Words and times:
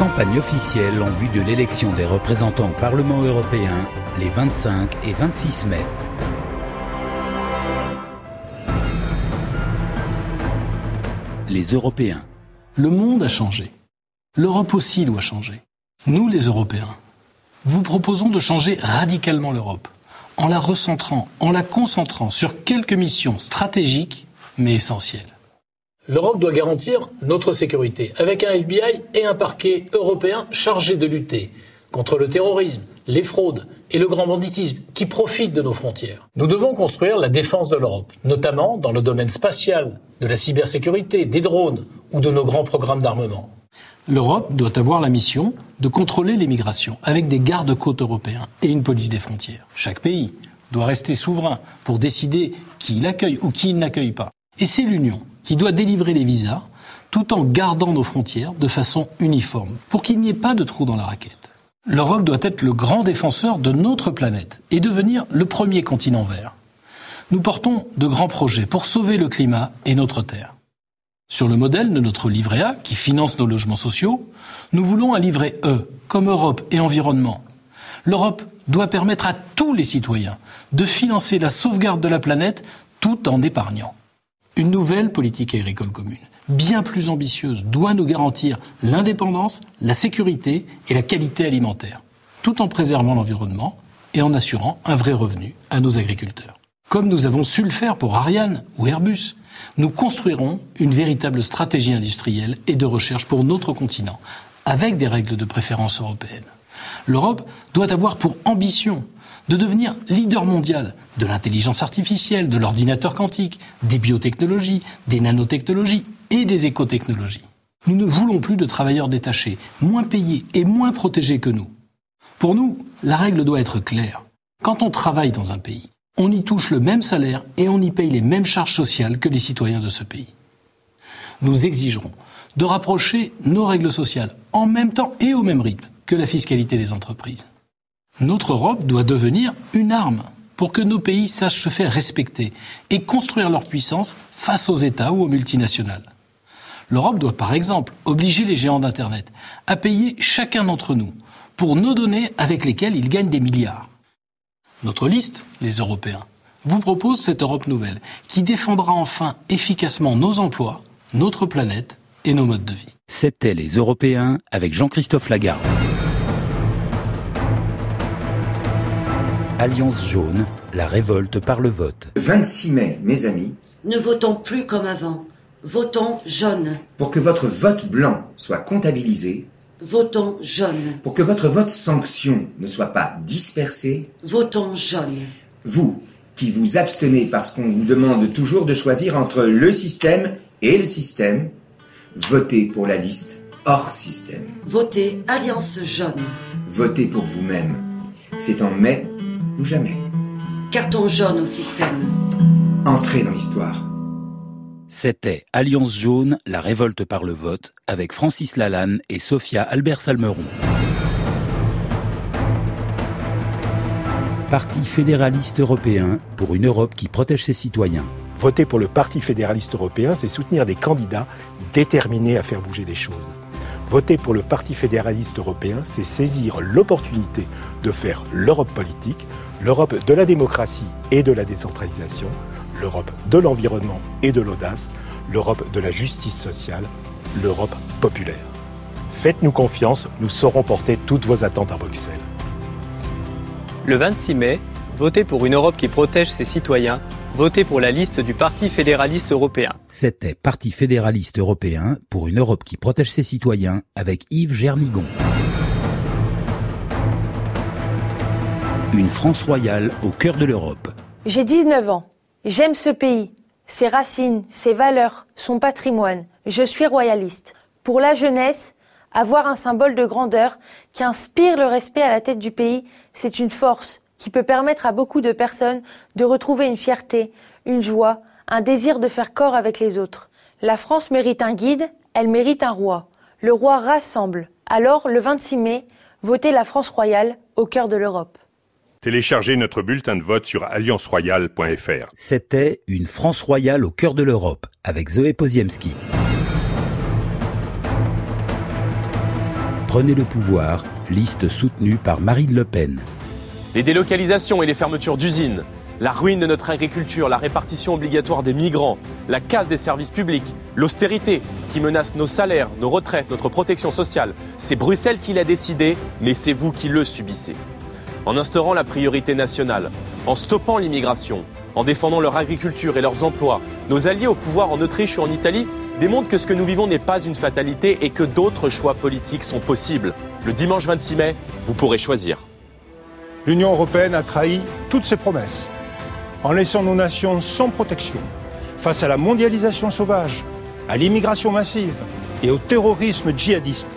Campagne 0.00 0.38
officielle 0.38 1.02
en 1.02 1.10
vue 1.10 1.28
de 1.28 1.42
l'élection 1.42 1.92
des 1.92 2.06
représentants 2.06 2.70
au 2.70 2.72
Parlement 2.72 3.20
européen 3.20 3.76
les 4.18 4.30
25 4.30 4.96
et 5.04 5.12
26 5.12 5.66
mai. 5.66 5.84
Les 11.50 11.64
Européens. 11.64 12.24
Le 12.76 12.88
monde 12.88 13.22
a 13.22 13.28
changé. 13.28 13.72
L'Europe 14.38 14.72
aussi 14.72 15.04
doit 15.04 15.20
changer. 15.20 15.60
Nous, 16.06 16.28
les 16.28 16.46
Européens, 16.46 16.96
vous 17.66 17.82
proposons 17.82 18.30
de 18.30 18.40
changer 18.40 18.78
radicalement 18.80 19.52
l'Europe, 19.52 19.86
en 20.38 20.48
la 20.48 20.60
recentrant, 20.60 21.28
en 21.40 21.50
la 21.50 21.62
concentrant 21.62 22.30
sur 22.30 22.64
quelques 22.64 22.94
missions 22.94 23.38
stratégiques 23.38 24.26
mais 24.56 24.76
essentielles. 24.76 25.36
L'Europe 26.08 26.40
doit 26.40 26.52
garantir 26.52 27.10
notre 27.22 27.52
sécurité, 27.52 28.12
avec 28.16 28.42
un 28.42 28.52
FBI 28.52 29.02
et 29.14 29.26
un 29.26 29.34
parquet 29.34 29.84
européen 29.92 30.46
chargé 30.50 30.96
de 30.96 31.06
lutter 31.06 31.50
contre 31.92 32.16
le 32.16 32.28
terrorisme, 32.28 32.82
les 33.06 33.22
fraudes 33.22 33.66
et 33.90 33.98
le 33.98 34.08
grand 34.08 34.26
banditisme 34.26 34.78
qui 34.94 35.06
profitent 35.06 35.52
de 35.52 35.62
nos 35.62 35.74
frontières. 35.74 36.28
Nous 36.36 36.46
devons 36.46 36.74
construire 36.74 37.18
la 37.18 37.28
défense 37.28 37.68
de 37.68 37.76
l'Europe, 37.76 38.12
notamment 38.24 38.78
dans 38.78 38.92
le 38.92 39.02
domaine 39.02 39.28
spatial, 39.28 40.00
de 40.20 40.26
la 40.26 40.36
cybersécurité, 40.36 41.26
des 41.26 41.40
drones 41.40 41.84
ou 42.12 42.20
de 42.20 42.30
nos 42.30 42.44
grands 42.44 42.64
programmes 42.64 43.00
d'armement. 43.00 43.50
L'Europe 44.08 44.54
doit 44.54 44.78
avoir 44.78 45.00
la 45.00 45.08
mission 45.08 45.52
de 45.80 45.88
contrôler 45.88 46.36
l'immigration 46.36 46.96
avec 47.02 47.28
des 47.28 47.40
gardes-côtes 47.40 48.02
européens 48.02 48.48
et 48.62 48.68
une 48.68 48.82
police 48.82 49.10
des 49.10 49.18
frontières. 49.18 49.66
Chaque 49.74 50.00
pays 50.00 50.32
doit 50.72 50.86
rester 50.86 51.14
souverain 51.14 51.58
pour 51.84 51.98
décider 51.98 52.52
qui 52.78 52.96
il 52.96 53.06
accueille 53.06 53.38
ou 53.42 53.50
qui 53.50 53.70
il 53.70 53.78
n'accueille 53.78 54.12
pas. 54.12 54.30
Et 54.58 54.66
c'est 54.66 54.82
l'Union 54.82 55.20
qui 55.42 55.56
doit 55.56 55.72
délivrer 55.72 56.14
les 56.14 56.24
visas 56.24 56.62
tout 57.10 57.32
en 57.32 57.44
gardant 57.44 57.92
nos 57.92 58.04
frontières 58.04 58.52
de 58.52 58.68
façon 58.68 59.08
uniforme 59.18 59.76
pour 59.88 60.02
qu'il 60.02 60.20
n'y 60.20 60.28
ait 60.28 60.34
pas 60.34 60.54
de 60.54 60.64
trou 60.64 60.84
dans 60.84 60.96
la 60.96 61.04
raquette. 61.04 61.52
L'Europe 61.86 62.24
doit 62.24 62.38
être 62.42 62.62
le 62.62 62.72
grand 62.72 63.02
défenseur 63.02 63.58
de 63.58 63.72
notre 63.72 64.10
planète 64.10 64.60
et 64.70 64.80
devenir 64.80 65.24
le 65.30 65.44
premier 65.44 65.82
continent 65.82 66.24
vert. 66.24 66.54
Nous 67.30 67.40
portons 67.40 67.86
de 67.96 68.06
grands 68.06 68.28
projets 68.28 68.66
pour 68.66 68.86
sauver 68.86 69.16
le 69.16 69.28
climat 69.28 69.72
et 69.84 69.94
notre 69.94 70.22
Terre. 70.22 70.54
Sur 71.28 71.48
le 71.48 71.56
modèle 71.56 71.92
de 71.92 72.00
notre 72.00 72.28
livret 72.28 72.60
A, 72.60 72.74
qui 72.74 72.96
finance 72.96 73.38
nos 73.38 73.46
logements 73.46 73.76
sociaux, 73.76 74.28
nous 74.72 74.84
voulons 74.84 75.14
un 75.14 75.20
livret 75.20 75.54
E, 75.64 75.88
comme 76.08 76.28
Europe 76.28 76.62
et 76.72 76.80
environnement. 76.80 77.42
L'Europe 78.04 78.42
doit 78.66 78.88
permettre 78.88 79.26
à 79.26 79.32
tous 79.32 79.72
les 79.72 79.84
citoyens 79.84 80.38
de 80.72 80.84
financer 80.84 81.38
la 81.38 81.48
sauvegarde 81.48 82.00
de 82.00 82.08
la 82.08 82.18
planète 82.18 82.66
tout 82.98 83.28
en 83.28 83.42
épargnant. 83.42 83.94
Une 84.56 84.70
nouvelle 84.70 85.12
politique 85.12 85.54
agricole 85.54 85.90
commune, 85.90 86.18
bien 86.48 86.82
plus 86.82 87.08
ambitieuse, 87.08 87.64
doit 87.64 87.94
nous 87.94 88.04
garantir 88.04 88.58
l'indépendance, 88.82 89.60
la 89.80 89.94
sécurité 89.94 90.66
et 90.88 90.94
la 90.94 91.02
qualité 91.02 91.46
alimentaire, 91.46 92.02
tout 92.42 92.60
en 92.60 92.68
préservant 92.68 93.14
l'environnement 93.14 93.78
et 94.14 94.22
en 94.22 94.34
assurant 94.34 94.80
un 94.84 94.96
vrai 94.96 95.12
revenu 95.12 95.54
à 95.70 95.80
nos 95.80 95.98
agriculteurs. 95.98 96.58
Comme 96.88 97.08
nous 97.08 97.26
avons 97.26 97.44
su 97.44 97.62
le 97.62 97.70
faire 97.70 97.96
pour 97.96 98.16
Ariane 98.16 98.64
ou 98.76 98.88
Airbus, 98.88 99.36
nous 99.76 99.90
construirons 99.90 100.58
une 100.76 100.90
véritable 100.90 101.44
stratégie 101.44 101.92
industrielle 101.92 102.56
et 102.66 102.74
de 102.74 102.86
recherche 102.86 103.26
pour 103.26 103.44
notre 103.44 103.72
continent, 103.72 104.18
avec 104.64 104.96
des 104.96 105.06
règles 105.06 105.36
de 105.36 105.44
préférence 105.44 106.00
européennes. 106.00 106.42
L'Europe 107.06 107.48
doit 107.74 107.92
avoir 107.92 108.16
pour 108.16 108.36
ambition 108.44 109.04
de 109.50 109.56
devenir 109.56 109.96
leader 110.08 110.44
mondial 110.44 110.94
de 111.18 111.26
l'intelligence 111.26 111.82
artificielle, 111.82 112.48
de 112.48 112.56
l'ordinateur 112.56 113.16
quantique, 113.16 113.58
des 113.82 113.98
biotechnologies, 113.98 114.80
des 115.08 115.18
nanotechnologies 115.18 116.04
et 116.30 116.44
des 116.44 116.66
écotechnologies. 116.66 117.42
Nous 117.88 117.96
ne 117.96 118.04
voulons 118.04 118.38
plus 118.38 118.56
de 118.56 118.64
travailleurs 118.64 119.08
détachés, 119.08 119.58
moins 119.80 120.04
payés 120.04 120.44
et 120.54 120.64
moins 120.64 120.92
protégés 120.92 121.40
que 121.40 121.50
nous. 121.50 121.66
Pour 122.38 122.54
nous, 122.54 122.78
la 123.02 123.16
règle 123.16 123.44
doit 123.44 123.60
être 123.60 123.80
claire. 123.80 124.22
Quand 124.62 124.82
on 124.82 124.90
travaille 124.90 125.32
dans 125.32 125.50
un 125.50 125.58
pays, 125.58 125.90
on 126.16 126.30
y 126.30 126.44
touche 126.44 126.70
le 126.70 126.78
même 126.78 127.02
salaire 127.02 127.42
et 127.56 127.68
on 127.68 127.82
y 127.82 127.90
paye 127.90 128.10
les 128.10 128.20
mêmes 128.20 128.46
charges 128.46 128.74
sociales 128.74 129.18
que 129.18 129.28
les 129.28 129.40
citoyens 129.40 129.80
de 129.80 129.88
ce 129.88 130.04
pays. 130.04 130.32
Nous 131.42 131.66
exigerons 131.66 132.12
de 132.56 132.64
rapprocher 132.64 133.32
nos 133.44 133.64
règles 133.64 133.90
sociales 133.90 134.36
en 134.52 134.66
même 134.66 134.92
temps 134.92 135.14
et 135.18 135.34
au 135.34 135.42
même 135.42 135.60
rythme 135.60 135.88
que 136.06 136.14
la 136.14 136.28
fiscalité 136.28 136.76
des 136.76 136.92
entreprises. 136.92 137.48
Notre 138.20 138.52
Europe 138.52 138.84
doit 138.84 139.04
devenir 139.04 139.54
une 139.72 139.92
arme 139.92 140.24
pour 140.56 140.72
que 140.72 140.82
nos 140.82 140.98
pays 140.98 141.28
sachent 141.28 141.62
se 141.62 141.70
faire 141.70 141.90
respecter 141.90 142.52
et 142.90 143.02
construire 143.02 143.48
leur 143.48 143.64
puissance 143.64 144.16
face 144.30 144.68
aux 144.68 144.74
États 144.74 145.12
ou 145.12 145.22
aux 145.22 145.28
multinationales. 145.28 146.04
L'Europe 146.90 147.18
doit 147.18 147.36
par 147.36 147.54
exemple 147.54 147.94
obliger 148.04 148.44
les 148.44 148.56
géants 148.56 148.80
d'Internet 148.80 149.32
à 149.66 149.76
payer 149.76 150.16
chacun 150.18 150.64
d'entre 150.64 150.94
nous 150.94 151.14
pour 151.56 151.76
nos 151.76 151.94
données 151.94 152.32
avec 152.36 152.64
lesquelles 152.64 152.96
ils 152.96 153.08
gagnent 153.08 153.30
des 153.30 153.40
milliards. 153.40 153.88
Notre 154.82 155.08
liste, 155.08 155.46
les 155.60 155.76
Européens, 155.76 156.24
vous 156.64 156.80
propose 156.80 157.20
cette 157.20 157.42
Europe 157.42 157.66
nouvelle 157.66 158.00
qui 158.28 158.42
défendra 158.42 158.92
enfin 158.92 159.36
efficacement 159.48 160.16
nos 160.16 160.40
emplois, 160.40 160.82
notre 161.14 161.46
planète 161.46 161.98
et 162.24 162.34
nos 162.34 162.44
modes 162.44 162.64
de 162.64 162.74
vie. 162.74 162.96
C'était 163.08 163.54
les 163.54 163.76
Européens 163.76 164.38
avec 164.50 164.74
Jean-Christophe 164.74 165.28
Lagarde. 165.28 165.60
Alliance 169.60 170.08
jaune, 170.08 170.46
la 170.72 170.86
révolte 170.86 171.38
par 171.38 171.60
le 171.60 171.68
vote. 171.68 172.08
26 172.16 172.70
mai, 172.72 172.98
mes 173.04 173.26
amis. 173.26 173.52
Ne 173.84 173.98
votons 173.98 174.34
plus 174.36 174.64
comme 174.64 174.86
avant. 174.86 175.26
Votons 175.62 176.16
jaune. 176.24 176.78
Pour 176.96 177.10
que 177.10 177.20
votre 177.20 177.46
vote 177.46 177.84
blanc 177.84 178.22
soit 178.36 178.56
comptabilisé, 178.56 179.48
Votons 179.82 180.38
jaune. 180.40 180.98
pour 181.02 181.12
que 181.12 181.20
votre 181.20 181.46
vote 181.48 181.68
sanction 181.68 182.46
ne 182.58 182.66
soit 182.66 182.86
pas 182.94 183.18
dispersé, 183.26 184.08
Votons 184.22 184.74
jaune. 184.74 185.18
vous 185.66 186.02
qui 186.36 186.50
vous 186.50 186.78
abstenez 186.78 187.26
parce 187.26 187.50
qu'on 187.50 187.68
vous 187.68 187.84
demande 187.84 188.32
toujours 188.32 188.64
de 188.64 188.72
choisir 188.72 189.14
entre 189.18 189.42
le 189.42 189.72
système 189.72 190.36
et 190.62 190.78
le 190.78 190.86
système, 190.86 191.50
votez 192.16 192.64
pour 192.64 192.86
la 192.86 192.96
liste 192.96 193.42
hors 193.66 193.92
système. 193.92 194.44
Votez 194.64 195.20
Alliance 195.28 195.80
jaune. 195.84 196.14
Votez 196.70 197.04
pour 197.04 197.24
vous-même. 197.24 197.76
C'est 198.38 198.62
en 198.62 198.70
mai 198.70 199.04
ou 199.60 199.64
jamais. 199.64 199.96
Carton 200.72 201.06
jaune 201.06 201.40
au 201.40 201.46
système. 201.46 202.04
Entrez 202.86 203.22
dans 203.22 203.30
l'histoire. 203.30 203.86
C'était 204.88 205.44
Alliance 205.52 205.96
jaune, 205.96 206.38
la 206.46 206.60
révolte 206.60 207.04
par 207.04 207.22
le 207.22 207.32
vote 207.32 207.74
avec 207.86 208.12
Francis 208.12 208.56
Lalanne 208.56 209.00
et 209.08 209.18
Sophia 209.18 209.62
Albert 209.62 210.00
Salmeron. 210.00 210.44
Parti 214.50 214.80
fédéraliste 214.80 215.60
européen 215.60 216.18
pour 216.36 216.54
une 216.54 216.66
Europe 216.66 216.94
qui 216.96 217.06
protège 217.06 217.44
ses 217.44 217.52
citoyens. 217.52 218.06
Voter 218.40 218.64
pour 218.64 218.78
le 218.80 218.88
Parti 218.88 219.20
fédéraliste 219.20 219.74
européen, 219.74 220.14
c'est 220.14 220.26
soutenir 220.26 220.66
des 220.66 220.74
candidats 220.74 221.26
déterminés 221.74 222.36
à 222.36 222.42
faire 222.42 222.60
bouger 222.60 222.84
les 222.84 222.96
choses. 222.96 223.30
Voter 223.90 224.18
pour 224.18 224.34
le 224.34 224.42
Parti 224.42 224.74
fédéraliste 224.74 225.40
européen, 225.40 225.80
c'est 225.82 226.04
saisir 226.04 226.60
l'opportunité 226.60 227.48
de 227.82 227.90
faire 227.90 228.22
l'Europe 228.32 228.72
politique, 228.72 229.26
l'Europe 229.60 229.96
de 230.06 230.14
la 230.14 230.24
démocratie 230.24 230.86
et 231.10 231.24
de 231.24 231.32
la 231.32 231.44
décentralisation, 231.44 232.28
l'Europe 232.80 233.10
de 233.28 233.38
l'environnement 233.38 234.00
et 234.22 234.30
de 234.30 234.40
l'audace, 234.40 234.92
l'Europe 235.32 235.68
de 235.72 235.80
la 235.80 235.90
justice 235.90 236.38
sociale, 236.40 236.84
l'Europe 237.42 237.74
populaire. 238.00 238.36
Faites-nous 239.10 239.50
confiance, 239.50 240.06
nous 240.20 240.28
saurons 240.28 240.62
porter 240.62 240.96
toutes 240.96 241.26
vos 241.26 241.42
attentes 241.42 241.72
à 241.72 241.76
Bruxelles. 241.76 242.12
Le 243.86 243.96
26 243.96 244.34
mai, 244.36 244.60
votez 244.98 245.24
pour 245.24 245.46
une 245.46 245.54
Europe 245.54 245.76
qui 245.76 245.88
protège 245.88 246.30
ses 246.30 246.44
citoyens, 246.44 247.00
votez 247.34 247.64
pour 247.64 247.80
la 247.80 247.90
liste 247.90 248.20
du 248.20 248.34
Parti 248.34 248.68
fédéraliste 248.68 249.32
européen. 249.32 249.72
C'était 249.88 250.34
Parti 250.34 250.70
fédéraliste 250.70 251.38
européen 251.38 251.96
pour 252.10 252.28
une 252.28 252.38
Europe 252.38 252.64
qui 252.64 252.76
protège 252.76 253.10
ses 253.10 253.22
citoyens 253.22 253.82
avec 253.94 254.24
Yves 254.30 254.52
Gernigon. 254.52 255.04
Une 258.92 259.08
France 259.08 259.42
royale 259.42 259.92
au 260.02 260.10
cœur 260.10 260.36
de 260.36 260.44
l'Europe. 260.44 260.88
J'ai 261.24 261.44
19 261.44 261.88
ans. 261.90 262.10
J'aime 262.44 262.74
ce 262.74 262.90
pays, 262.90 263.32
ses 263.66 263.88
racines, 263.88 264.42
ses 264.48 264.72
valeurs, 264.72 265.26
son 265.36 265.58
patrimoine. 265.58 266.26
Je 266.46 266.62
suis 266.62 266.86
royaliste. 266.86 267.54
Pour 267.84 268.00
la 268.00 268.14
jeunesse, 268.14 268.74
avoir 269.12 269.46
un 269.46 269.56
symbole 269.56 269.94
de 269.94 270.06
grandeur 270.06 270.58
qui 270.92 271.04
inspire 271.04 271.56
le 271.56 271.66
respect 271.66 272.02
à 272.02 272.10
la 272.10 272.20
tête 272.20 272.38
du 272.38 272.50
pays, 272.50 272.84
c'est 273.12 273.38
une 273.38 273.50
force 273.50 273.99
qui 274.20 274.30
peut 274.30 274.44
permettre 274.44 274.86
à 274.86 274.92
beaucoup 274.92 275.22
de 275.22 275.32
personnes 275.32 275.82
de 276.14 276.24
retrouver 276.24 276.66
une 276.66 276.76
fierté, 276.76 277.32
une 277.64 277.82
joie, 277.82 278.20
un 278.46 278.60
désir 278.60 279.00
de 279.00 279.08
faire 279.08 279.32
corps 279.32 279.54
avec 279.54 279.80
les 279.80 279.98
autres. 279.98 280.30
La 280.60 280.76
France 280.76 281.10
mérite 281.10 281.40
un 281.40 281.54
guide, 281.54 281.90
elle 282.12 282.28
mérite 282.28 282.62
un 282.62 282.70
roi. 282.70 283.08
Le 283.40 283.54
roi 283.54 283.78
rassemble. 283.78 284.50
Alors, 284.66 285.08
le 285.08 285.18
26 285.18 285.56
mai, 285.56 285.86
votez 286.22 286.52
la 286.52 286.66
France 286.66 286.90
royale 286.90 287.38
au 287.56 287.64
cœur 287.64 287.88
de 287.88 287.96
l'Europe. 287.96 288.36
Téléchargez 289.00 289.56
notre 289.56 289.80
bulletin 289.80 290.16
de 290.16 290.22
vote 290.22 290.44
sur 290.44 290.64
allianceroyale.fr. 290.64 292.10
C'était 292.12 292.82
une 292.86 293.06
France 293.06 293.40
royale 293.40 293.86
au 293.86 293.90
cœur 293.90 294.12
de 294.12 294.22
l'Europe 294.22 294.66
avec 294.84 295.08
Zoé 295.08 295.32
Poziemski. 295.32 295.96
Prenez 299.88 300.14
le 300.14 300.24
pouvoir, 300.24 300.84
liste 301.08 301.48
soutenue 301.48 301.96
par 301.96 302.20
Marine 302.20 302.54
Le 302.54 302.66
Pen. 302.66 303.00
Les 303.72 303.84
délocalisations 303.84 304.64
et 304.64 304.66
les 304.66 304.74
fermetures 304.74 305.16
d'usines, 305.16 305.62
la 306.00 306.10
ruine 306.10 306.40
de 306.40 306.46
notre 306.46 306.70
agriculture, 306.70 307.28
la 307.28 307.36
répartition 307.36 307.94
obligatoire 307.94 308.42
des 308.42 308.52
migrants, 308.52 308.98
la 309.28 309.38
casse 309.38 309.68
des 309.68 309.76
services 309.76 310.10
publics, 310.10 310.56
l'austérité 310.74 311.40
qui 311.72 311.78
menace 311.78 312.16
nos 312.16 312.26
salaires, 312.26 312.68
nos 312.80 312.90
retraites, 312.90 313.30
notre 313.30 313.48
protection 313.48 313.92
sociale. 313.92 314.34
C'est 314.58 314.74
Bruxelles 314.74 315.20
qui 315.20 315.34
l'a 315.34 315.44
décidé, 315.44 315.96
mais 316.20 316.34
c'est 316.34 316.52
vous 316.52 316.72
qui 316.72 316.88
le 316.88 317.04
subissez. 317.04 317.54
En 318.26 318.36
instaurant 318.36 318.74
la 318.74 318.82
priorité 318.82 319.36
nationale, 319.36 319.92
en 320.26 320.34
stoppant 320.34 320.78
l'immigration, 320.78 321.44
en 321.76 321.84
défendant 321.84 322.18
leur 322.18 322.36
agriculture 322.36 322.96
et 322.96 323.02
leurs 323.02 323.22
emplois, 323.22 323.60
nos 323.88 324.08
alliés 324.08 324.26
au 324.26 324.34
pouvoir 324.34 324.72
en 324.72 324.80
Autriche 324.80 325.16
ou 325.16 325.22
en 325.22 325.30
Italie 325.30 325.68
démontrent 326.00 326.28
que 326.28 326.38
ce 326.38 326.46
que 326.48 326.54
nous 326.54 326.64
vivons 326.64 326.88
n'est 326.88 326.98
pas 326.98 327.20
une 327.20 327.36
fatalité 327.36 327.98
et 328.00 328.10
que 328.10 328.24
d'autres 328.24 328.68
choix 328.68 328.94
politiques 328.94 329.44
sont 329.44 329.60
possibles. 329.60 330.12
Le 330.44 330.52
dimanche 330.52 330.86
26 330.86 331.14
mai, 331.14 331.36
vous 331.62 331.74
pourrez 331.74 331.98
choisir. 331.98 332.49
L'Union 333.46 333.72
européenne 333.72 334.14
a 334.14 334.22
trahi 334.22 334.60
toutes 334.90 335.04
ses 335.04 335.16
promesses 335.16 335.66
en 336.44 336.52
laissant 336.52 336.82
nos 336.82 336.94
nations 336.94 337.40
sans 337.40 337.70
protection 337.70 338.20
face 338.76 339.02
à 339.02 339.08
la 339.08 339.16
mondialisation 339.16 339.90
sauvage, 339.90 340.44
à 340.88 340.96
l'immigration 340.96 341.50
massive 341.50 341.94
et 342.42 342.50
au 342.50 342.58
terrorisme 342.58 343.32
djihadiste. 343.36 343.88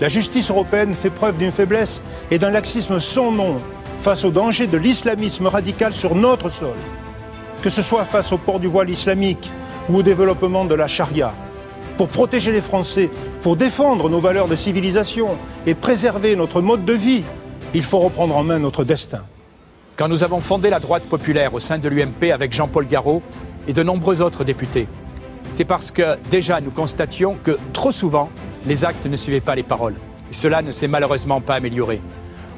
La 0.00 0.08
justice 0.08 0.50
européenne 0.50 0.94
fait 0.94 1.10
preuve 1.10 1.38
d'une 1.38 1.52
faiblesse 1.52 2.02
et 2.30 2.38
d'un 2.38 2.50
laxisme 2.50 3.00
sans 3.00 3.30
nom 3.30 3.56
face 4.00 4.24
au 4.24 4.30
danger 4.30 4.66
de 4.66 4.76
l'islamisme 4.76 5.46
radical 5.46 5.92
sur 5.92 6.14
notre 6.14 6.48
sol. 6.48 6.74
Que 7.62 7.70
ce 7.70 7.82
soit 7.82 8.04
face 8.04 8.32
au 8.32 8.38
port 8.38 8.60
du 8.60 8.66
voile 8.66 8.90
islamique 8.90 9.50
ou 9.88 9.98
au 9.98 10.02
développement 10.02 10.64
de 10.64 10.74
la 10.74 10.88
charia. 10.88 11.32
Pour 11.96 12.08
protéger 12.08 12.52
les 12.52 12.60
Français, 12.60 13.10
pour 13.42 13.56
défendre 13.56 14.10
nos 14.10 14.18
valeurs 14.18 14.48
de 14.48 14.56
civilisation 14.56 15.36
et 15.66 15.74
préserver 15.74 16.34
notre 16.36 16.60
mode 16.60 16.84
de 16.84 16.94
vie, 16.94 17.22
il 17.74 17.82
faut 17.82 17.98
reprendre 17.98 18.36
en 18.36 18.44
main 18.44 18.58
notre 18.58 18.84
destin. 18.84 19.22
Quand 19.96 20.08
nous 20.08 20.24
avons 20.24 20.40
fondé 20.40 20.68
la 20.68 20.80
droite 20.80 21.06
populaire 21.06 21.54
au 21.54 21.60
sein 21.60 21.78
de 21.78 21.88
l'UMP 21.88 22.30
avec 22.32 22.52
Jean-Paul 22.52 22.86
Garot 22.86 23.22
et 23.66 23.72
de 23.72 23.82
nombreux 23.82 24.20
autres 24.20 24.44
députés, 24.44 24.88
c'est 25.50 25.64
parce 25.64 25.90
que 25.90 26.16
déjà 26.30 26.60
nous 26.60 26.70
constations 26.70 27.36
que 27.42 27.58
trop 27.72 27.92
souvent, 27.92 28.30
les 28.66 28.84
actes 28.84 29.06
ne 29.06 29.16
suivaient 29.16 29.40
pas 29.40 29.54
les 29.54 29.62
paroles. 29.62 29.94
Et 30.30 30.34
cela 30.34 30.62
ne 30.62 30.70
s'est 30.70 30.88
malheureusement 30.88 31.40
pas 31.40 31.54
amélioré. 31.54 32.00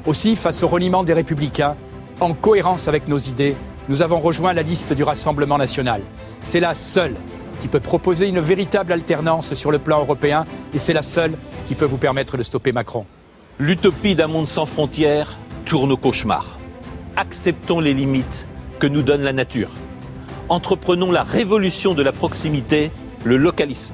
Aussi, 0.05 0.35
face 0.35 0.63
au 0.63 0.67
reniement 0.67 1.03
des 1.03 1.13
républicains, 1.13 1.75
en 2.19 2.33
cohérence 2.33 2.87
avec 2.87 3.07
nos 3.07 3.17
idées, 3.17 3.55
nous 3.89 4.01
avons 4.01 4.19
rejoint 4.19 4.53
la 4.53 4.61
liste 4.61 4.93
du 4.93 5.03
Rassemblement 5.03 5.57
national. 5.57 6.01
C'est 6.41 6.59
la 6.59 6.73
seule 6.73 7.15
qui 7.61 7.67
peut 7.67 7.79
proposer 7.79 8.27
une 8.27 8.39
véritable 8.39 8.91
alternance 8.91 9.53
sur 9.55 9.71
le 9.71 9.79
plan 9.79 9.99
européen 9.99 10.45
et 10.73 10.79
c'est 10.79 10.93
la 10.93 11.01
seule 11.01 11.37
qui 11.67 11.75
peut 11.75 11.85
vous 11.85 11.97
permettre 11.97 12.37
de 12.37 12.43
stopper 12.43 12.71
Macron. 12.71 13.05
L'utopie 13.57 14.15
d'un 14.15 14.27
monde 14.27 14.49
sans 14.49 14.65
frontières 14.65 15.37
tourne 15.63 15.93
au 15.93 15.95
cauchemar. 15.95 16.59
Acceptons 17.15 17.79
les 17.79 17.93
limites 17.93 18.49
que 18.79 18.87
nous 18.87 19.01
donne 19.01 19.21
la 19.21 19.31
nature. 19.31 19.69
Entreprenons 20.49 21.09
la 21.09 21.23
révolution 21.23 21.93
de 21.93 22.03
la 22.03 22.11
proximité, 22.11 22.91
le 23.23 23.37
localisme. 23.37 23.93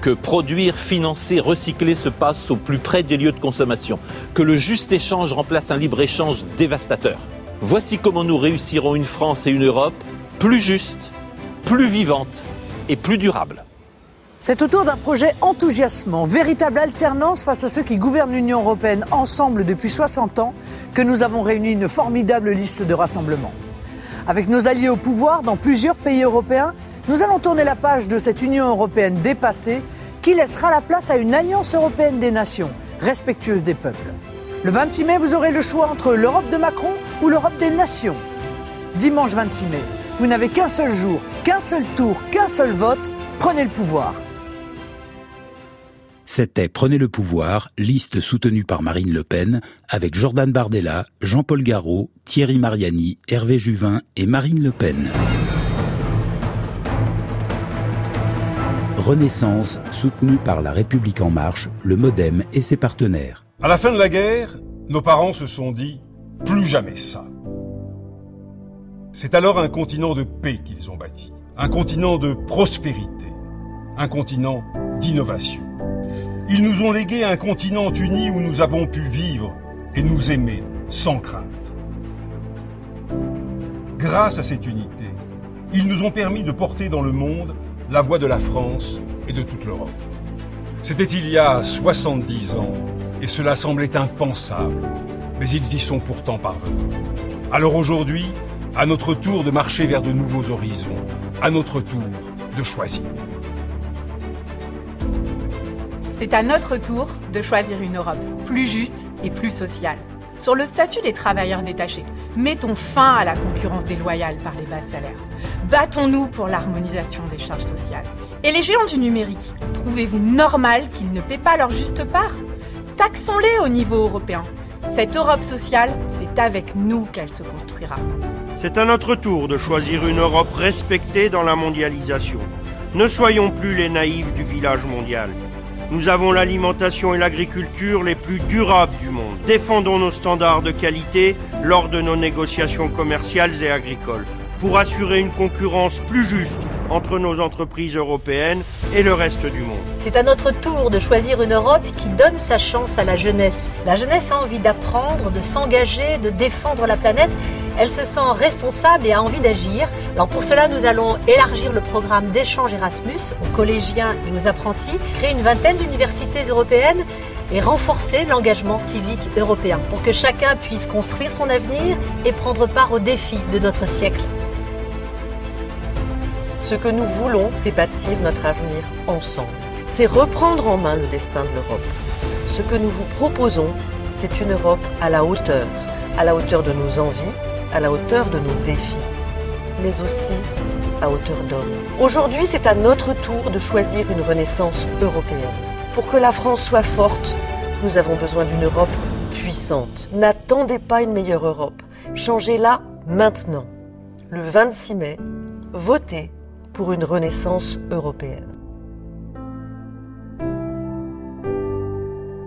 Que 0.00 0.10
produire, 0.10 0.76
financer, 0.76 1.40
recycler 1.40 1.96
se 1.96 2.08
passe 2.08 2.48
au 2.52 2.56
plus 2.56 2.78
près 2.78 3.02
des 3.02 3.16
lieux 3.16 3.32
de 3.32 3.40
consommation. 3.40 3.98
Que 4.34 4.42
le 4.42 4.54
juste 4.54 4.92
échange 4.92 5.32
remplace 5.32 5.72
un 5.72 5.78
libre-échange 5.78 6.44
dévastateur. 6.56 7.18
Voici 7.58 7.98
comment 7.98 8.22
nous 8.22 8.38
réussirons 8.38 8.94
une 8.94 9.04
France 9.04 9.48
et 9.48 9.50
une 9.50 9.64
Europe 9.64 9.94
plus 10.38 10.60
justes, 10.60 11.10
plus 11.64 11.88
vivantes 11.88 12.44
et 12.88 12.94
plus 12.94 13.18
durables. 13.18 13.64
C'est 14.38 14.60
autour 14.60 14.84
d'un 14.84 14.96
projet 14.96 15.34
enthousiasmant, 15.40 16.24
véritable 16.24 16.78
alternance 16.78 17.42
face 17.42 17.64
à 17.64 17.70
ceux 17.70 17.82
qui 17.82 17.96
gouvernent 17.96 18.32
l'Union 18.32 18.60
européenne 18.60 19.04
ensemble 19.10 19.64
depuis 19.64 19.88
60 19.88 20.38
ans, 20.38 20.52
que 20.94 21.00
nous 21.00 21.22
avons 21.22 21.42
réuni 21.42 21.72
une 21.72 21.88
formidable 21.88 22.50
liste 22.50 22.82
de 22.82 22.94
rassemblements. 22.94 23.52
Avec 24.26 24.48
nos 24.48 24.68
alliés 24.68 24.90
au 24.90 24.96
pouvoir 24.96 25.42
dans 25.42 25.56
plusieurs 25.56 25.96
pays 25.96 26.22
européens, 26.22 26.74
nous 27.08 27.22
allons 27.22 27.38
tourner 27.38 27.64
la 27.64 27.76
page 27.76 28.08
de 28.08 28.18
cette 28.18 28.42
Union 28.42 28.68
européenne 28.68 29.20
dépassée 29.22 29.82
qui 30.20 30.34
laissera 30.34 30.70
la 30.70 30.82
place 30.82 31.10
à 31.10 31.16
une 31.16 31.34
alliance 31.34 31.74
européenne 31.74 32.18
des 32.18 32.30
nations, 32.30 32.70
respectueuse 33.00 33.64
des 33.64 33.74
peuples. 33.74 34.12
Le 34.64 34.70
26 34.70 35.04
mai, 35.04 35.18
vous 35.18 35.34
aurez 35.34 35.50
le 35.50 35.62
choix 35.62 35.88
entre 35.88 36.14
l'Europe 36.14 36.50
de 36.50 36.56
Macron 36.56 36.92
ou 37.22 37.28
l'Europe 37.28 37.56
des 37.58 37.70
nations. 37.70 38.16
Dimanche 38.96 39.32
26 39.32 39.64
mai, 39.66 39.82
vous 40.18 40.26
n'avez 40.26 40.48
qu'un 40.48 40.68
seul 40.68 40.92
jour, 40.92 41.20
qu'un 41.42 41.60
seul 41.60 41.84
tour, 41.94 42.20
qu'un 42.30 42.48
seul 42.48 42.72
vote. 42.72 43.10
Prenez 43.38 43.64
le 43.64 43.70
pouvoir. 43.70 44.14
C'était 46.28 46.68
Prenez 46.68 46.98
le 46.98 47.08
pouvoir, 47.08 47.68
liste 47.78 48.18
soutenue 48.18 48.64
par 48.64 48.82
Marine 48.82 49.12
Le 49.12 49.22
Pen, 49.22 49.60
avec 49.88 50.16
Jordan 50.16 50.50
Bardella, 50.50 51.06
Jean-Paul 51.20 51.62
Garot, 51.62 52.10
Thierry 52.24 52.58
Mariani, 52.58 53.18
Hervé 53.28 53.60
Juvin 53.60 54.00
et 54.16 54.26
Marine 54.26 54.60
Le 54.60 54.72
Pen. 54.72 55.08
Renaissance, 58.96 59.78
soutenue 59.92 60.38
par 60.38 60.62
La 60.62 60.72
République 60.72 61.20
En 61.20 61.30
Marche, 61.30 61.68
le 61.84 61.94
Modem 61.94 62.42
et 62.52 62.60
ses 62.60 62.76
partenaires. 62.76 63.46
À 63.62 63.68
la 63.68 63.78
fin 63.78 63.92
de 63.92 63.98
la 63.98 64.08
guerre, 64.08 64.56
nos 64.88 65.02
parents 65.02 65.32
se 65.32 65.46
sont 65.46 65.70
dit 65.70 66.00
plus 66.44 66.64
jamais 66.64 66.96
ça. 66.96 67.24
C'est 69.12 69.36
alors 69.36 69.60
un 69.60 69.68
continent 69.68 70.14
de 70.14 70.24
paix 70.24 70.58
qu'ils 70.64 70.90
ont 70.90 70.96
bâti, 70.96 71.32
un 71.56 71.68
continent 71.68 72.18
de 72.18 72.34
prospérité, 72.34 73.26
un 73.96 74.08
continent 74.08 74.64
d'innovation. 74.98 75.65
Ils 76.48 76.62
nous 76.62 76.82
ont 76.82 76.92
légué 76.92 77.24
un 77.24 77.36
continent 77.36 77.92
uni 77.92 78.30
où 78.30 78.38
nous 78.38 78.60
avons 78.60 78.86
pu 78.86 79.00
vivre 79.00 79.52
et 79.96 80.02
nous 80.04 80.30
aimer 80.30 80.62
sans 80.88 81.18
crainte. 81.18 81.42
Grâce 83.98 84.38
à 84.38 84.44
cette 84.44 84.64
unité, 84.64 85.06
ils 85.72 85.88
nous 85.88 86.04
ont 86.04 86.12
permis 86.12 86.44
de 86.44 86.52
porter 86.52 86.88
dans 86.88 87.02
le 87.02 87.10
monde 87.10 87.56
la 87.90 88.00
voix 88.00 88.18
de 88.20 88.26
la 88.26 88.38
France 88.38 89.00
et 89.26 89.32
de 89.32 89.42
toute 89.42 89.64
l'Europe. 89.64 89.90
C'était 90.82 91.02
il 91.02 91.28
y 91.28 91.36
a 91.36 91.64
70 91.64 92.54
ans 92.54 92.74
et 93.20 93.26
cela 93.26 93.56
semblait 93.56 93.96
impensable, 93.96 94.88
mais 95.40 95.48
ils 95.50 95.74
y 95.74 95.80
sont 95.80 95.98
pourtant 95.98 96.38
parvenus. 96.38 96.94
Alors 97.50 97.74
aujourd'hui, 97.74 98.30
à 98.76 98.86
notre 98.86 99.14
tour 99.14 99.42
de 99.42 99.50
marcher 99.50 99.86
vers 99.86 100.02
de 100.02 100.12
nouveaux 100.12 100.52
horizons, 100.52 101.04
à 101.42 101.50
notre 101.50 101.80
tour 101.80 102.02
de 102.56 102.62
choisir. 102.62 103.02
C'est 106.18 106.32
à 106.32 106.42
notre 106.42 106.78
tour 106.78 107.08
de 107.30 107.42
choisir 107.42 107.82
une 107.82 107.98
Europe 107.98 108.16
plus 108.46 108.66
juste 108.66 109.10
et 109.22 109.28
plus 109.28 109.54
sociale. 109.54 109.98
Sur 110.34 110.54
le 110.54 110.64
statut 110.64 111.02
des 111.02 111.12
travailleurs 111.12 111.60
détachés, 111.60 112.06
mettons 112.38 112.74
fin 112.74 113.16
à 113.16 113.24
la 113.26 113.34
concurrence 113.34 113.84
déloyale 113.84 114.36
par 114.42 114.54
les 114.54 114.64
bas 114.64 114.80
salaires. 114.80 115.22
Battons-nous 115.70 116.28
pour 116.28 116.48
l'harmonisation 116.48 117.22
des 117.30 117.36
charges 117.36 117.64
sociales. 117.64 118.06
Et 118.42 118.50
les 118.50 118.62
géants 118.62 118.86
du 118.86 118.96
numérique, 118.96 119.52
trouvez-vous 119.74 120.18
normal 120.18 120.88
qu'ils 120.88 121.12
ne 121.12 121.20
paient 121.20 121.36
pas 121.36 121.58
leur 121.58 121.70
juste 121.70 122.02
part? 122.04 122.36
Taxons-les 122.96 123.58
au 123.62 123.68
niveau 123.68 123.96
européen. 123.96 124.42
Cette 124.88 125.18
Europe 125.18 125.42
sociale, 125.42 125.92
c'est 126.08 126.38
avec 126.38 126.74
nous 126.74 127.04
qu'elle 127.12 127.28
se 127.28 127.42
construira. 127.42 127.96
C'est 128.54 128.78
à 128.78 128.86
notre 128.86 129.16
tour 129.16 129.48
de 129.48 129.58
choisir 129.58 130.06
une 130.06 130.20
Europe 130.20 130.54
respectée 130.54 131.28
dans 131.28 131.42
la 131.42 131.56
mondialisation. 131.56 132.40
Ne 132.94 133.06
soyons 133.06 133.50
plus 133.50 133.76
les 133.76 133.90
naïfs 133.90 134.32
du 134.32 134.44
village 134.44 134.86
mondial. 134.86 135.28
Nous 135.90 136.08
avons 136.08 136.32
l'alimentation 136.32 137.14
et 137.14 137.18
l'agriculture 137.18 138.02
les 138.02 138.16
plus 138.16 138.40
durables 138.40 138.96
du 138.98 139.08
monde. 139.08 139.38
Défendons 139.46 139.98
nos 139.98 140.10
standards 140.10 140.62
de 140.62 140.72
qualité 140.72 141.36
lors 141.62 141.88
de 141.88 142.00
nos 142.00 142.16
négociations 142.16 142.88
commerciales 142.88 143.62
et 143.62 143.70
agricoles 143.70 144.26
pour 144.60 144.78
assurer 144.78 145.20
une 145.20 145.30
concurrence 145.30 146.00
plus 146.08 146.24
juste 146.24 146.60
entre 146.90 147.18
nos 147.18 147.40
entreprises 147.40 147.96
européennes 147.96 148.62
et 148.94 149.02
le 149.02 149.12
reste 149.12 149.44
du 149.46 149.60
monde. 149.60 149.78
C'est 149.98 150.16
à 150.16 150.22
notre 150.22 150.50
tour 150.50 150.90
de 150.90 150.98
choisir 150.98 151.42
une 151.42 151.52
Europe 151.52 151.82
qui 151.96 152.08
donne 152.10 152.38
sa 152.38 152.58
chance 152.58 152.98
à 152.98 153.04
la 153.04 153.16
jeunesse. 153.16 153.70
La 153.84 153.96
jeunesse 153.96 154.30
a 154.30 154.40
envie 154.40 154.58
d'apprendre, 154.58 155.30
de 155.30 155.40
s'engager, 155.40 156.18
de 156.18 156.30
défendre 156.30 156.86
la 156.86 156.96
planète. 156.96 157.30
Elle 157.78 157.90
se 157.90 158.04
sent 158.04 158.20
responsable 158.34 159.06
et 159.06 159.12
a 159.12 159.22
envie 159.22 159.40
d'agir. 159.40 159.88
Alors 160.14 160.28
pour 160.28 160.42
cela, 160.42 160.68
nous 160.68 160.86
allons 160.86 161.18
élargir 161.26 161.72
le 161.72 161.80
programme 161.80 162.30
d'échange 162.30 162.72
Erasmus 162.72 163.34
aux 163.42 163.56
collégiens 163.56 164.14
et 164.26 164.32
aux 164.32 164.46
apprentis, 164.48 164.98
créer 165.18 165.32
une 165.32 165.42
vingtaine 165.42 165.76
d'universités 165.76 166.44
européennes 166.44 167.04
et 167.52 167.60
renforcer 167.60 168.24
l'engagement 168.24 168.78
civique 168.78 169.30
européen 169.36 169.78
pour 169.90 170.02
que 170.02 170.12
chacun 170.12 170.56
puisse 170.56 170.86
construire 170.86 171.30
son 171.30 171.48
avenir 171.48 171.96
et 172.24 172.32
prendre 172.32 172.66
part 172.66 172.92
aux 172.92 172.98
défis 172.98 173.38
de 173.52 173.58
notre 173.58 173.86
siècle. 173.86 174.22
Ce 176.68 176.74
que 176.74 176.88
nous 176.88 177.06
voulons, 177.06 177.50
c'est 177.52 177.70
bâtir 177.70 178.18
notre 178.24 178.44
avenir 178.44 178.82
ensemble. 179.06 179.46
C'est 179.86 180.06
reprendre 180.06 180.66
en 180.66 180.76
main 180.76 180.96
le 180.96 181.06
destin 181.06 181.44
de 181.44 181.48
l'Europe. 181.54 181.86
Ce 182.50 182.60
que 182.60 182.74
nous 182.74 182.88
vous 182.88 183.04
proposons, 183.14 183.68
c'est 184.14 184.40
une 184.40 184.50
Europe 184.50 184.84
à 185.00 185.08
la 185.08 185.24
hauteur, 185.24 185.64
à 186.18 186.24
la 186.24 186.34
hauteur 186.34 186.64
de 186.64 186.72
nos 186.72 186.98
envies, 186.98 187.36
à 187.72 187.78
la 187.78 187.92
hauteur 187.92 188.26
de 188.30 188.40
nos 188.40 188.64
défis, 188.64 188.98
mais 189.80 190.02
aussi 190.02 190.32
à 191.00 191.08
hauteur 191.08 191.36
d'homme. 191.48 191.70
Aujourd'hui, 192.00 192.46
c'est 192.46 192.66
à 192.66 192.74
notre 192.74 193.14
tour 193.14 193.52
de 193.52 193.60
choisir 193.60 194.10
une 194.10 194.22
renaissance 194.22 194.88
européenne. 195.00 195.38
Pour 195.94 196.08
que 196.08 196.16
la 196.16 196.32
France 196.32 196.64
soit 196.64 196.82
forte, 196.82 197.36
Nous 197.84 197.98
avons 197.98 198.16
besoin 198.16 198.46
d'une 198.46 198.64
Europe 198.64 198.88
puissante. 199.32 200.08
N'attendez 200.14 200.78
pas 200.78 201.02
une 201.02 201.12
meilleure 201.12 201.46
Europe. 201.46 201.82
Changez-la 202.14 202.80
maintenant. 203.06 203.66
Le 204.30 204.40
26 204.42 204.94
mai, 204.94 205.18
votez 205.74 206.30
pour 206.76 206.92
une 206.92 207.04
renaissance 207.04 207.78
européenne. 207.90 208.52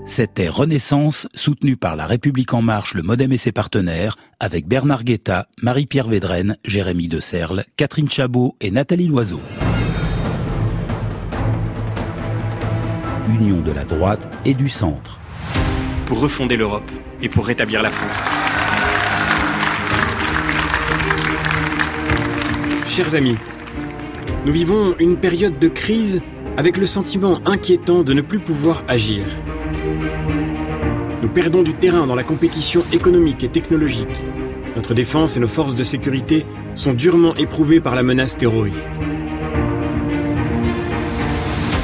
C'était 0.06 0.50
Renaissance, 0.50 1.28
soutenue 1.34 1.78
par 1.78 1.96
La 1.96 2.06
République 2.06 2.54
En 2.54 2.62
Marche, 2.62 2.94
le 2.94 3.02
Modem 3.02 3.32
et 3.32 3.38
ses 3.38 3.52
partenaires, 3.52 4.18
avec 4.40 4.68
Bernard 4.68 5.04
Guetta, 5.04 5.48
Marie-Pierre 5.64 6.08
Védrenne, 6.08 6.58
Jérémy 6.64 7.08
De 7.08 7.20
Serle, 7.20 7.66
Catherine 7.76 8.10
Chabot 8.10 8.56
et 8.62 8.70
Nathalie 8.70 9.08
Loiseau. 9.08 9.42
Union 13.28 13.62
de 13.62 13.72
la 13.72 13.84
droite 13.84 14.30
et 14.46 14.54
du 14.54 14.70
centre. 14.70 15.20
Pour 16.06 16.20
refonder 16.20 16.56
l'Europe 16.56 16.90
et 17.24 17.30
pour 17.30 17.48
rétablir 17.48 17.82
la 17.82 17.90
France. 17.90 18.24
Chers 22.88 23.16
amis, 23.16 23.36
nous 24.46 24.54
vivons 24.54 24.96
une 25.00 25.18
période 25.18 25.60
de 25.60 25.68
crise 25.68 26.22
avec 26.58 26.78
le 26.78 26.86
sentiment 26.86 27.40
inquiétant 27.46 28.04
de 28.04 28.14
ne 28.14 28.22
plus 28.22 28.40
pouvoir 28.40 28.84
agir. 28.88 29.24
Nous 31.22 31.30
perdons 31.30 31.62
du 31.62 31.74
terrain 31.74 32.08
dans 32.08 32.16
la 32.16 32.24
compétition 32.24 32.84
économique 32.94 33.44
et 33.44 33.50
technologique. 33.50 34.08
Notre 34.76 34.94
défense 34.94 35.36
et 35.36 35.40
nos 35.40 35.48
forces 35.48 35.76
de 35.76 35.84
sécurité 35.84 36.46
sont 36.74 36.94
durement 36.94 37.36
éprouvées 37.36 37.82
par 37.82 37.96
la 37.96 38.04
menace 38.04 38.38
terroriste. 38.38 38.90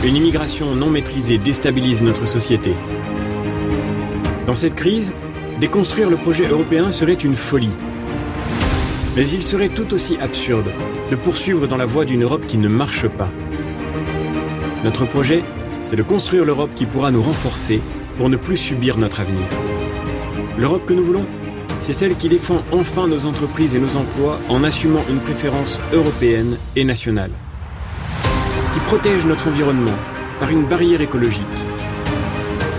Une 0.06 0.16
immigration 0.16 0.76
non 0.76 0.90
maîtrisée 0.90 1.38
déstabilise 1.38 2.02
notre 2.02 2.26
société. 2.26 2.74
Dans 4.48 4.54
cette 4.54 4.76
crise, 4.76 5.14
déconstruire 5.60 6.10
le 6.10 6.18
projet 6.18 6.48
européen 6.48 6.92
serait 6.92 7.14
une 7.14 7.36
folie. 7.36 7.72
Mais 9.16 9.28
il 9.28 9.44
serait 9.44 9.70
tout 9.70 9.94
aussi 9.94 10.18
absurde 10.22 10.70
de 11.10 11.16
poursuivre 11.16 11.68
dans 11.68 11.78
la 11.78 11.86
voie 11.86 12.06
d'une 12.06 12.24
Europe 12.24 12.46
qui 12.48 12.58
ne 12.58 12.68
marche 12.68 13.08
pas. 13.08 13.30
Notre 14.84 15.06
projet, 15.06 15.44
c'est 15.86 15.96
de 15.96 16.04
construire 16.04 16.46
l'Europe 16.46 16.72
qui 16.76 16.86
pourra 16.86 17.12
nous 17.12 17.22
renforcer 17.22 17.82
pour 18.18 18.30
ne 18.30 18.38
plus 18.38 18.58
subir 18.58 18.98
notre 18.98 19.20
avenir. 19.20 19.46
L'Europe 20.58 20.86
que 20.86 20.94
nous 20.94 21.04
voulons, 21.04 21.26
c'est 21.82 21.94
celle 21.94 22.16
qui 22.16 22.30
défend 22.30 22.64
enfin 22.72 23.08
nos 23.08 23.26
entreprises 23.26 23.76
et 23.76 23.80
nos 23.80 23.96
emplois 23.96 24.40
en 24.50 24.64
assumant 24.64 25.04
une 25.10 25.20
préférence 25.20 25.80
européenne 25.94 26.58
et 26.76 26.84
nationale. 26.84 27.32
Qui 28.74 28.80
protège 28.80 29.26
notre 29.26 29.50
environnement 29.50 29.98
par 30.40 30.50
une 30.50 30.66
barrière 30.66 31.02
écologique. 31.02 31.42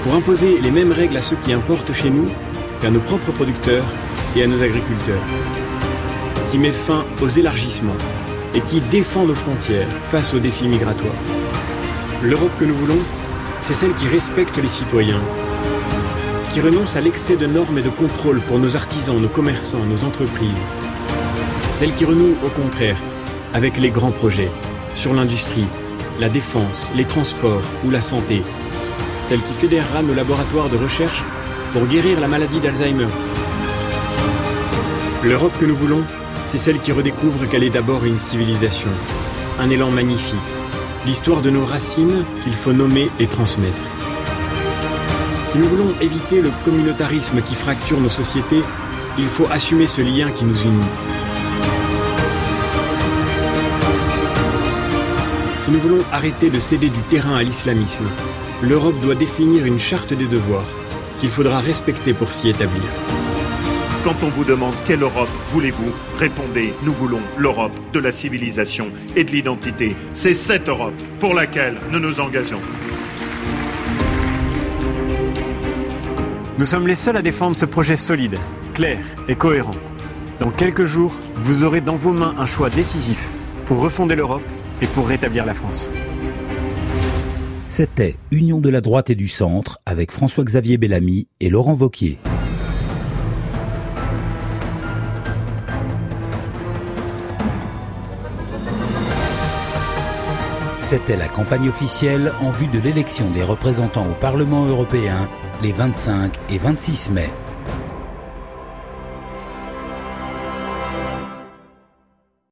Pour 0.02 0.14
imposer 0.14 0.60
les 0.60 0.70
mêmes 0.70 0.92
règles 0.92 1.16
à 1.16 1.22
ceux 1.22 1.36
qui 1.36 1.52
importent 1.52 1.92
chez 1.92 2.10
nous 2.10 2.28
qu'à 2.80 2.90
nos 2.90 3.00
propres 3.00 3.32
producteurs 3.32 3.86
et 4.34 4.42
à 4.42 4.46
nos 4.46 4.62
agriculteurs. 4.62 5.22
Qui 6.50 6.58
met 6.58 6.72
fin 6.72 7.04
aux 7.22 7.28
élargissements 7.28 7.96
et 8.56 8.60
qui 8.62 8.80
défend 8.80 9.26
nos 9.26 9.34
frontières 9.34 9.92
face 9.92 10.32
aux 10.32 10.38
défis 10.38 10.66
migratoires. 10.66 11.12
L'Europe 12.22 12.52
que 12.58 12.64
nous 12.64 12.74
voulons, 12.74 12.98
c'est 13.60 13.74
celle 13.74 13.94
qui 13.94 14.08
respecte 14.08 14.56
les 14.56 14.68
citoyens, 14.68 15.20
qui 16.54 16.62
renonce 16.62 16.96
à 16.96 17.02
l'excès 17.02 17.36
de 17.36 17.46
normes 17.46 17.76
et 17.76 17.82
de 17.82 17.90
contrôle 17.90 18.40
pour 18.40 18.58
nos 18.58 18.74
artisans, 18.74 19.20
nos 19.20 19.28
commerçants, 19.28 19.84
nos 19.84 20.04
entreprises. 20.04 20.64
Celle 21.74 21.94
qui 21.94 22.06
renoue, 22.06 22.34
au 22.42 22.48
contraire, 22.48 22.96
avec 23.52 23.76
les 23.76 23.90
grands 23.90 24.10
projets 24.10 24.50
sur 24.94 25.12
l'industrie, 25.12 25.68
la 26.18 26.30
défense, 26.30 26.90
les 26.96 27.04
transports 27.04 27.62
ou 27.84 27.90
la 27.90 28.00
santé. 28.00 28.42
Celle 29.22 29.42
qui 29.42 29.52
fédérera 29.52 30.00
nos 30.00 30.14
laboratoires 30.14 30.70
de 30.70 30.78
recherche 30.78 31.22
pour 31.74 31.84
guérir 31.84 32.20
la 32.20 32.28
maladie 32.28 32.60
d'Alzheimer. 32.60 33.08
L'Europe 35.22 35.52
que 35.60 35.66
nous 35.66 35.76
voulons, 35.76 36.04
c'est 36.46 36.58
celle 36.58 36.78
qui 36.78 36.92
redécouvre 36.92 37.48
qu'elle 37.48 37.64
est 37.64 37.70
d'abord 37.70 38.04
une 38.04 38.18
civilisation, 38.18 38.88
un 39.58 39.68
élan 39.68 39.90
magnifique, 39.90 40.38
l'histoire 41.04 41.42
de 41.42 41.50
nos 41.50 41.64
racines 41.64 42.24
qu'il 42.44 42.52
faut 42.52 42.72
nommer 42.72 43.10
et 43.18 43.26
transmettre. 43.26 43.90
Si 45.50 45.58
nous 45.58 45.68
voulons 45.68 45.92
éviter 46.00 46.40
le 46.40 46.50
communautarisme 46.64 47.42
qui 47.42 47.54
fracture 47.54 48.00
nos 48.00 48.08
sociétés, 48.08 48.62
il 49.18 49.26
faut 49.26 49.46
assumer 49.50 49.86
ce 49.86 50.02
lien 50.02 50.30
qui 50.30 50.44
nous 50.44 50.60
unit. 50.62 50.84
Si 55.64 55.70
nous 55.72 55.80
voulons 55.80 56.04
arrêter 56.12 56.48
de 56.48 56.60
céder 56.60 56.90
du 56.90 57.00
terrain 57.10 57.34
à 57.34 57.42
l'islamisme, 57.42 58.06
l'Europe 58.62 59.00
doit 59.00 59.16
définir 59.16 59.66
une 59.66 59.80
charte 59.80 60.14
des 60.14 60.26
devoirs 60.26 60.68
qu'il 61.20 61.30
faudra 61.30 61.58
respecter 61.58 62.14
pour 62.14 62.30
s'y 62.30 62.48
établir. 62.50 63.25
Quand 64.06 64.22
on 64.22 64.28
vous 64.28 64.44
demande 64.44 64.74
quelle 64.86 65.02
Europe 65.02 65.28
voulez-vous, 65.48 65.92
répondez 66.16 66.72
nous 66.84 66.92
voulons 66.92 67.18
l'Europe 67.36 67.72
de 67.92 67.98
la 67.98 68.12
civilisation 68.12 68.86
et 69.16 69.24
de 69.24 69.32
l'identité. 69.32 69.96
C'est 70.12 70.32
cette 70.32 70.68
Europe 70.68 70.94
pour 71.18 71.34
laquelle 71.34 71.74
nous 71.90 71.98
nous 71.98 72.20
engageons. 72.20 72.60
Nous 76.56 76.64
sommes 76.64 76.86
les 76.86 76.94
seuls 76.94 77.16
à 77.16 77.22
défendre 77.22 77.56
ce 77.56 77.64
projet 77.64 77.96
solide, 77.96 78.38
clair 78.74 79.00
et 79.26 79.34
cohérent. 79.34 79.74
Dans 80.38 80.52
quelques 80.52 80.84
jours, 80.84 81.16
vous 81.34 81.64
aurez 81.64 81.80
dans 81.80 81.96
vos 81.96 82.12
mains 82.12 82.36
un 82.38 82.46
choix 82.46 82.70
décisif 82.70 83.32
pour 83.64 83.80
refonder 83.80 84.14
l'Europe 84.14 84.48
et 84.82 84.86
pour 84.86 85.08
rétablir 85.08 85.44
la 85.44 85.56
France. 85.56 85.90
C'était 87.64 88.14
Union 88.30 88.60
de 88.60 88.70
la 88.70 88.80
droite 88.80 89.10
et 89.10 89.16
du 89.16 89.26
centre 89.26 89.80
avec 89.84 90.12
François-Xavier 90.12 90.78
Bellamy 90.78 91.26
et 91.40 91.50
Laurent 91.50 91.74
Vauquier. 91.74 92.20
C'était 100.88 101.16
la 101.16 101.26
campagne 101.26 101.68
officielle 101.68 102.32
en 102.40 102.50
vue 102.50 102.68
de 102.68 102.78
l'élection 102.78 103.28
des 103.32 103.42
représentants 103.42 104.06
au 104.08 104.14
Parlement 104.14 104.66
européen 104.66 105.28
les 105.60 105.72
25 105.72 106.32
et 106.48 106.58
26 106.58 107.10
mai. 107.10 107.28